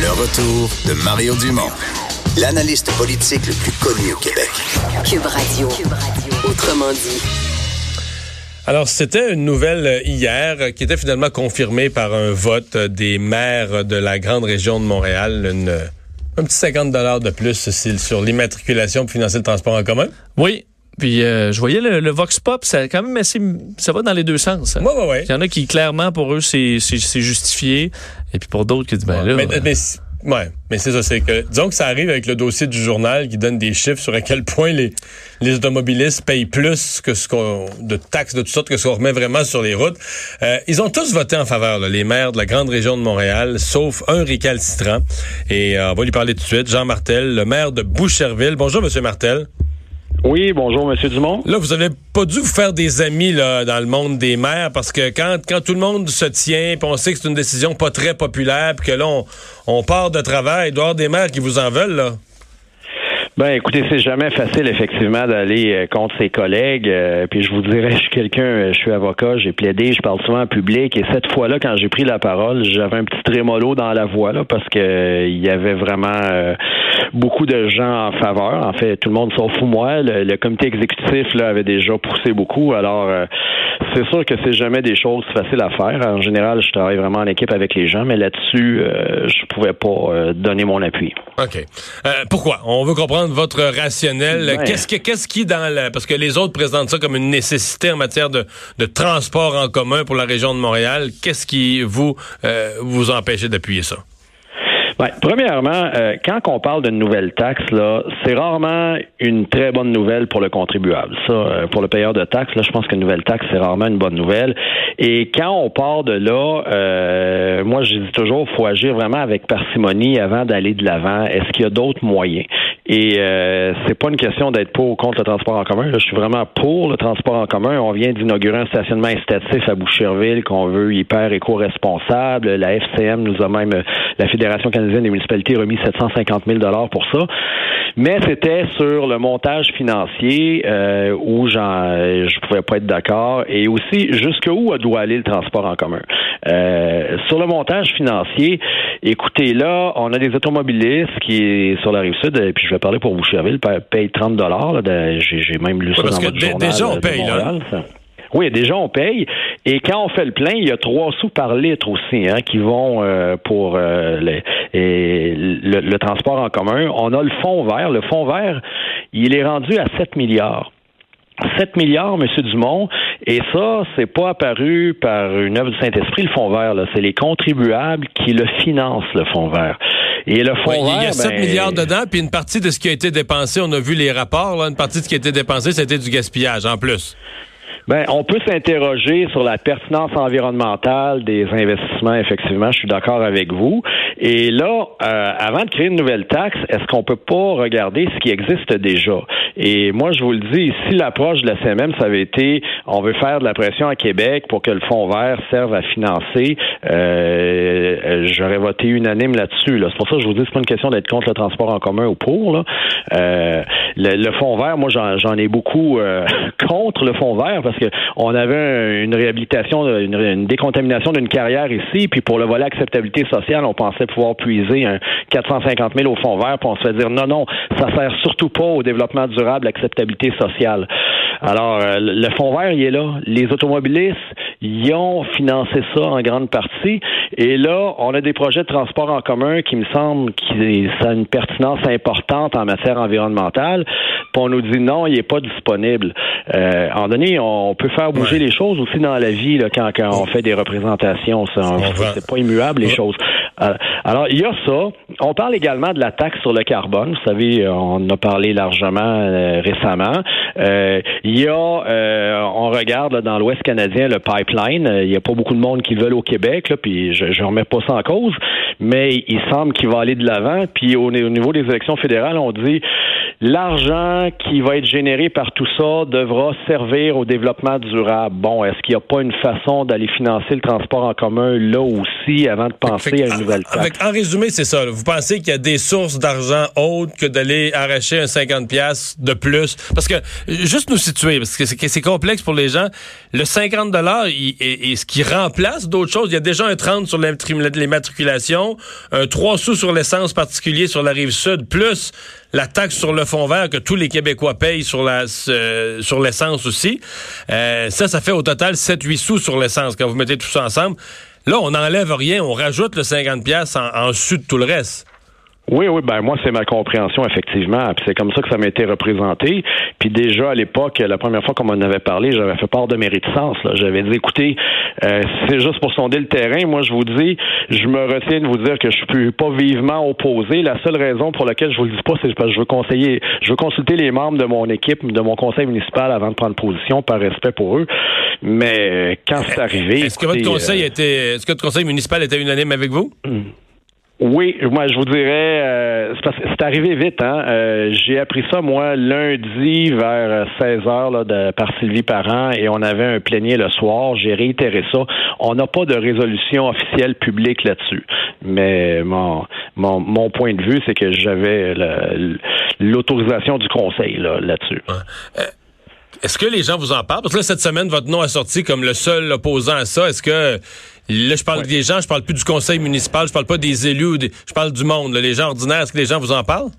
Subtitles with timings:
[0.00, 1.68] Le retour de Mario Dumont,
[2.38, 4.48] l'analyste politique le plus connu au Québec.
[5.04, 5.68] Cube Radio.
[5.68, 6.32] Cube Radio.
[6.48, 7.20] Autrement dit.
[8.66, 13.96] Alors, c'était une nouvelle hier qui était finalement confirmée par un vote des maires de
[13.96, 15.46] la grande région de Montréal.
[15.52, 15.78] Une,
[16.38, 20.06] un petit 50 dollars de plus sur l'immatriculation pour financer le transport en commun.
[20.38, 20.64] Oui,
[21.00, 23.40] puis euh, je voyais le, Vox Pop, ça quand même assez,
[23.78, 24.76] ça va dans les deux sens.
[24.80, 25.16] Oui, oui, oui.
[25.24, 27.90] Il y en a qui clairement pour eux c'est justifié,
[28.32, 29.34] et puis pour d'autres qui disent ben là.
[29.34, 29.74] Mais, mais
[30.22, 33.26] Ouais, mais c'est ça, c'est que disons que ça arrive avec le dossier du journal
[33.26, 34.92] qui donne des chiffres sur à quel point les,
[35.40, 38.96] les automobilistes payent plus que ce qu'on de taxes de toutes sortes que ce qu'on
[38.96, 39.96] remet vraiment sur les routes.
[40.42, 43.02] Euh, ils ont tous voté en faveur, là, les maires de la grande région de
[43.02, 44.98] Montréal, sauf un récalcitrant.
[45.48, 46.68] Et euh, on va lui parler tout de suite.
[46.68, 48.56] Jean Martel, le maire de Boucherville.
[48.56, 49.46] Bonjour, Monsieur Martel.
[50.22, 51.42] Oui, bonjour, Monsieur Dumont.
[51.46, 54.70] Là, vous avez pas dû vous faire des amis là, dans le monde des maires
[54.72, 57.34] parce que quand, quand tout le monde se tient, puis on sait que c'est une
[57.34, 59.24] décision pas très populaire, puis que là, on,
[59.66, 62.10] on part de travail, il doit y avoir des maires qui vous en veulent, là.
[63.38, 66.86] Ben, écoutez, c'est jamais facile effectivement d'aller euh, contre ses collègues.
[66.86, 70.02] Euh, puis je vous dirais, je suis quelqu'un, euh, je suis avocat, j'ai plaidé, je
[70.02, 70.94] parle souvent en public.
[70.98, 74.34] Et cette fois-là, quand j'ai pris la parole, j'avais un petit trémolo dans la voix
[74.34, 76.54] là, parce que il y avait vraiment
[77.12, 78.66] beaucoup de gens en faveur.
[78.66, 80.02] En fait, tout le monde sauf moi.
[80.02, 82.72] Le, comité exécutif là avait déjà poussé beaucoup.
[82.72, 83.26] Alors,
[83.94, 86.06] c'est sûr que c'est jamais des choses faciles à faire.
[86.06, 88.82] En général, je travaille vraiment en équipe avec les gens, mais là-dessus,
[89.26, 91.12] je pouvais pas donner mon appui.
[91.38, 91.66] Ok.
[92.30, 92.60] pourquoi?
[92.64, 94.58] On veut comprendre votre rationnel.
[94.64, 97.92] Qu'est-ce qui, qu'est-ce qui dans la, parce que les autres présentent ça comme une nécessité
[97.92, 98.46] en matière de,
[98.78, 101.10] de transport en commun pour la région de Montréal.
[101.22, 103.96] Qu'est-ce qui vous euh, vous empêchez d'appuyer ça?
[105.00, 109.92] Ben, premièrement, euh, quand on parle d'une nouvelle taxe, là, c'est rarement une très bonne
[109.92, 111.16] nouvelle pour le contribuable.
[111.26, 113.86] Ça, euh, pour le payeur de taxes, là, je pense qu'une nouvelle taxe, c'est rarement
[113.86, 114.54] une bonne nouvelle.
[114.98, 119.46] Et quand on part de là, euh, moi, je dis toujours, faut agir vraiment avec
[119.46, 121.24] parcimonie avant d'aller de l'avant.
[121.24, 122.44] Est-ce qu'il y a d'autres moyens?
[122.84, 125.90] Et euh, c'est pas une question d'être pour ou contre le transport en commun.
[125.94, 127.80] je suis vraiment pour le transport en commun.
[127.80, 132.50] On vient d'inaugurer un stationnement incitatif à Boucherville qu'on veut hyper éco-responsable.
[132.56, 133.70] La FCM nous a même,
[134.18, 137.26] la Fédération canadienne des municipalités, remis 750 000 dollars pour ça.
[137.96, 143.68] Mais c'était sur le montage financier euh, où j'en, je pouvais pas être d'accord et
[143.68, 146.00] aussi jusqu'où doit aller le transport en commun.
[146.48, 148.60] Euh, sur le montage financier,
[149.02, 152.78] écoutez là, on a des automobilistes qui sur la rive sud, et puis je vais
[152.78, 153.58] parler pour Boucherville,
[153.90, 154.80] payent 30 dollars.
[154.84, 156.58] J'ai même lu ça dans votre journal.
[156.58, 157.84] Déjà on paye là.
[158.32, 159.26] Oui, déjà on paye.
[159.66, 162.40] Et quand on fait le plein, il y a trois sous par litre aussi hein,
[162.42, 164.20] qui vont euh, pour euh,
[164.72, 166.90] le, le, transport en commun.
[166.94, 167.90] On a le fonds vert.
[167.90, 168.60] Le fonds vert,
[169.12, 170.70] il est rendu à 7 milliards.
[171.58, 172.26] 7 milliards, M.
[172.50, 172.88] Dumont,
[173.26, 176.74] et ça, c'est pas apparu par une œuvre du Saint-Esprit, le Fonds vert.
[176.94, 179.78] C'est les contribuables qui le financent, le Fonds vert.
[180.26, 180.98] Et le Fonds vert...
[181.00, 183.10] Il y a 7 ben, milliards dedans, puis une partie de ce qui a été
[183.10, 185.72] dépensé, on a vu les rapports, là, une partie de ce qui a été dépensé,
[185.72, 187.16] c'était du gaspillage en plus.
[187.88, 193.52] Ben, on peut s'interroger sur la pertinence environnementale des investissements, effectivement, je suis d'accord avec
[193.52, 193.82] vous.
[194.18, 198.18] Et là, euh, avant de créer une nouvelle taxe, est-ce qu'on peut pas regarder ce
[198.20, 199.20] qui existe déjà?
[199.56, 203.00] Et moi, je vous le dis, si l'approche de la CMM, ça avait été, on
[203.00, 206.56] veut faire de la pression à Québec pour que le fonds vert serve à financer,
[206.88, 209.82] euh, j'aurais voté unanime là-dessus.
[209.82, 211.72] C'est pour ça que je vous dis, c'est pas une question d'être contre le transport
[211.72, 212.52] en commun ou pour.
[212.52, 212.64] Là.
[213.14, 213.62] Euh,
[213.96, 215.98] le, fonds vert, moi, j'en ai beaucoup
[216.68, 222.20] contre le fonds vert parce on avait une réhabilitation, une, décontamination d'une carrière ici, puis
[222.20, 224.98] pour le volet acceptabilité sociale, on pensait pouvoir puiser un
[225.30, 227.46] 450 000 au fond vert, puis on se fait dire non, non,
[227.78, 230.86] ça sert surtout pas au développement durable, l'acceptabilité sociale.
[231.42, 233.14] Alors, euh, le fonds vert, il est là.
[233.24, 234.16] Les automobilistes,
[234.62, 237.00] ils ont financé ça en grande partie.
[237.36, 241.10] Et là, on a des projets de transport en commun qui me semblent qui ça
[241.10, 243.84] a une pertinence importante en matière environnementale.
[243.86, 246.12] Puis on nous dit non, il n'est pas disponible.
[246.54, 249.90] Euh, en donné, on peut faire bouger les choses aussi dans la vie là, quand,
[249.96, 251.46] quand on fait des représentations.
[251.46, 253.16] C'est pas immuable les choses.
[253.62, 253.74] Euh,
[254.04, 254.88] alors, il y a ça.
[255.20, 257.10] On parle également de la taxe sur le carbone.
[257.10, 260.22] Vous savez, on en a parlé largement euh, récemment.
[260.58, 264.88] Euh, il y a, euh, on regarde dans l'Ouest canadien le pipeline.
[265.02, 267.46] Il n'y a pas beaucoup de monde qui veulent au Québec, là, puis je ne
[267.46, 268.34] remets pas ça en cause,
[268.78, 270.64] mais il semble qu'il va aller de l'avant.
[270.72, 272.80] Puis au niveau des élections fédérales, on dit
[273.40, 278.36] l'argent qui va être généré par tout ça devra servir au développement durable.
[278.36, 281.80] Bon, est-ce qu'il n'y a pas une façon d'aller financer le transport en commun là
[281.80, 283.98] aussi avant de penser à une nouvelle taxe?
[284.04, 284.84] en résumé, c'est ça.
[284.84, 289.16] Vous pensez qu'il y a des sources d'argent autres que d'aller arracher un 50 pièces
[289.18, 289.76] de plus?
[289.94, 290.16] Parce que,
[290.46, 292.88] juste nous situer, parce que c'est complexe pour les gens,
[293.32, 296.28] le 50 dollars, est ce qui remplace d'autres choses.
[296.28, 298.76] Il y a déjà un 30 sur les matriculations,
[299.12, 302.12] un 3 sous sur l'essence particulier sur la rive sud, plus
[302.52, 303.24] la taxe sur le
[303.68, 307.00] que tous les Québécois payent sur l'essence aussi.
[307.50, 310.64] Euh, ça, ça fait au total 7-8 sous sur l'essence quand vous mettez tout ça
[310.64, 310.96] ensemble.
[311.46, 315.06] Là, on n'enlève rien, on rajoute le 50 pièces en, en de tout le reste.
[315.70, 317.94] Oui, oui, ben moi, c'est ma compréhension, effectivement.
[317.94, 319.62] Puis c'est comme ça que ça m'a été représenté.
[320.00, 322.96] Puis déjà, à l'époque, la première fois qu'on m'en avait parlé, j'avais fait part de
[322.96, 323.56] mes réticences.
[323.74, 324.56] J'avais dit, écoutez,
[325.04, 326.66] euh, c'est juste pour sonder le terrain.
[326.66, 327.36] Moi, je vous dis,
[327.68, 330.62] je me retiens de vous dire que je suis pas vivement opposé.
[330.62, 332.66] La seule raison pour laquelle je vous le dis pas, c'est parce que je veux
[332.66, 336.34] conseiller, je veux consulter les membres de mon équipe, de mon conseil municipal avant de
[336.34, 337.86] prendre position par respect pour eux.
[338.42, 340.00] Mais quand c'est arrivé.
[340.00, 343.12] Est-ce que votre conseil euh, était, est-ce que votre conseil municipal était unanime avec vous?
[343.24, 343.42] Hmm.
[344.20, 347.22] Oui, moi je vous dirais, euh, c'est arrivé vite.
[347.22, 347.42] Hein?
[347.46, 352.68] Euh, j'ai appris ça moi lundi vers 16 heures là, de, par Sylvie Parent et
[352.68, 354.16] on avait un plénier le soir.
[354.16, 354.98] J'ai réitéré ça.
[355.38, 358.04] On n'a pas de résolution officielle publique là-dessus,
[358.42, 359.46] mais mon,
[359.76, 361.74] mon, mon point de vue c'est que j'avais
[362.78, 364.82] l'autorisation du conseil là-dessus.
[365.38, 365.42] Euh,
[366.22, 367.22] est-ce que les gens vous en parlent?
[367.22, 370.08] Parce que là, cette semaine, votre nom a sorti comme le seul opposant à ça.
[370.08, 370.60] Est-ce que
[371.10, 373.88] Là, je parle des gens, je parle plus du conseil municipal, je parle pas des
[373.88, 375.80] élus, je parle du monde, les gens ordinaires.
[375.80, 376.70] Est-ce que les gens vous en parlent?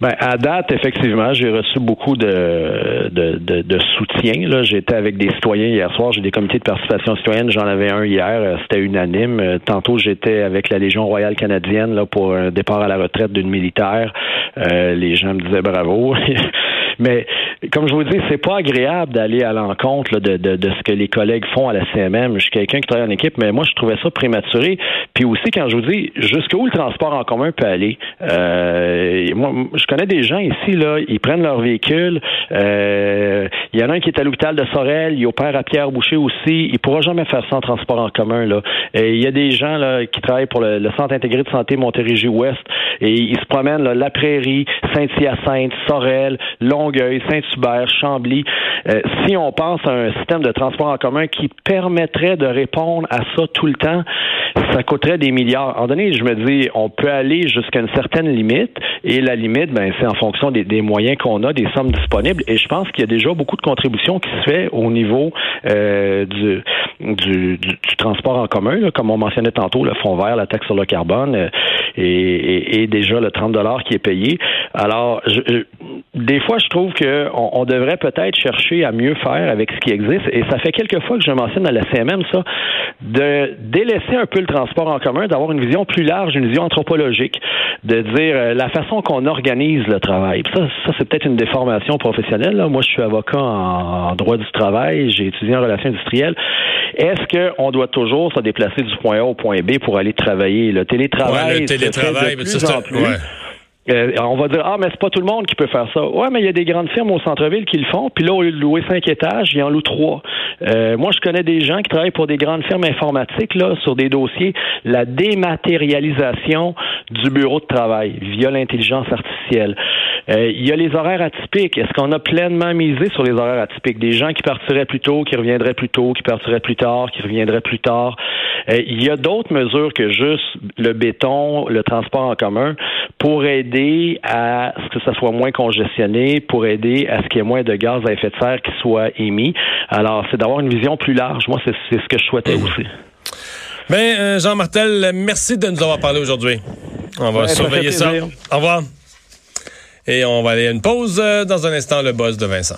[0.00, 4.48] Ben, à date, effectivement, j'ai reçu beaucoup de, de, de, soutien.
[4.48, 4.62] Là.
[4.62, 6.12] J'étais avec des citoyens hier soir.
[6.12, 7.50] J'ai des comités de participation citoyenne.
[7.50, 8.40] J'en avais un hier.
[8.40, 9.40] Euh, c'était unanime.
[9.40, 13.32] Euh, tantôt, j'étais avec la Légion royale canadienne là, pour un départ à la retraite
[13.32, 14.12] d'une militaire.
[14.56, 16.14] Euh, les gens me disaient bravo.
[16.98, 17.26] Mais
[17.68, 20.92] comme je vous dis, c'est pas agréable d'aller à l'encontre de, de, de, ce que
[20.92, 22.34] les collègues font à la CMM.
[22.36, 24.78] Je suis quelqu'un qui travaille en équipe, mais moi, je trouvais ça prématuré.
[25.12, 29.52] Puis aussi, quand je vous dis jusqu'où le transport en commun peut aller, euh, moi,
[29.74, 32.22] je connais des gens ici, là, ils prennent leur véhicule.
[32.50, 35.62] Euh, il y en a un qui est à l'hôpital de Sorel, il opère à
[35.62, 36.70] Pierre-Boucher aussi.
[36.72, 38.46] Il pourra jamais faire ça en transport en commun.
[38.46, 38.62] Là.
[38.94, 42.58] Il y a des gens là, qui travaillent pour le, Centre intégré de santé Montérégie-Ouest
[43.00, 47.22] et ils se promènent là, la Prairie, Saint-Hyacinthe, Sorel, Longueuil,
[48.00, 48.44] Chambly.
[48.88, 53.06] Euh, si on pense à un système de transport en commun qui permettrait de répondre
[53.10, 54.02] à ça tout le temps,
[54.72, 55.80] ça coûterait des milliards.
[55.80, 59.72] En donné, je me dis, on peut aller jusqu'à une certaine limite, et la limite,
[59.72, 62.42] ben, c'est en fonction des, moyens qu'on a, des sommes disponibles.
[62.46, 65.32] Et je pense qu'il y a déjà beaucoup de contributions qui se fait au niveau
[65.66, 67.58] euh, du,
[67.98, 71.34] transport en commun, comme on mentionnait tantôt, le fonds vert, la taxe sur le carbone,
[71.34, 71.48] euh,
[71.96, 74.38] et, et, déjà le 30 dollars qui est payé.
[74.74, 75.64] Alors, je,
[76.14, 79.92] des fois, je trouve qu'on on devrait peut-être chercher à mieux faire avec ce qui
[79.92, 80.26] existe.
[80.32, 82.42] Et ça fait quelques fois que je mentionne à la CMM ça,
[83.00, 86.64] de délaisser un peu le transport en commun, d'avoir une vision plus large, une vision
[86.64, 87.40] anthropologique,
[87.84, 90.42] de dire euh, la façon qu'on organise le travail.
[90.52, 92.56] ça, ça c'est peut-être une déformation professionnelle.
[92.56, 92.66] Là.
[92.66, 96.34] Moi, je suis avocat en, droit du travail, j'ai étudié en relations industrielles.
[96.96, 100.72] Est-ce qu'on doit toujours se déplacer du point A au point B pour aller travailler?
[100.72, 102.98] Le télétravail, le télétravail, de plus en plus.
[103.88, 106.06] Euh, on va dire ah mais c'est pas tout le monde qui peut faire ça.
[106.06, 108.10] Ouais, mais il y a des grandes firmes au centre-ville qui le font.
[108.10, 110.22] Puis là au lieu de louer cinq étages, ils en louent trois.
[110.62, 113.96] Euh, moi, je connais des gens qui travaillent pour des grandes firmes informatiques là sur
[113.96, 114.52] des dossiers
[114.84, 116.74] la dématérialisation
[117.10, 119.76] du bureau de travail via l'intelligence artificielle.
[120.30, 121.76] Euh, il y a les horaires atypiques.
[121.76, 123.98] Est-ce qu'on a pleinement misé sur les horaires atypiques?
[123.98, 127.22] Des gens qui partiraient plus tôt, qui reviendraient plus tôt, qui partiraient plus tard, qui
[127.22, 128.16] reviendraient plus tard.
[128.68, 130.44] il y a d'autres mesures que juste
[130.78, 132.76] le béton, le transport en commun
[133.18, 137.40] pour aider à ce que ça soit moins congestionné, pour aider à ce qu'il y
[137.40, 139.54] ait moins de gaz à effet de serre qui soit émis.
[139.88, 141.46] Alors, c'est d'avoir une vision plus large.
[141.46, 142.64] Moi, c'est ce que je souhaitais mmh.
[142.64, 142.86] aussi.
[143.90, 146.60] Bien, euh, Jean Martel, merci de nous avoir parlé aujourd'hui.
[147.20, 148.12] On va surveiller ça.
[148.50, 148.82] Au revoir.
[150.10, 151.20] Et on va aller à une pause.
[151.22, 152.74] Euh, dans un instant, le boss de Vincent.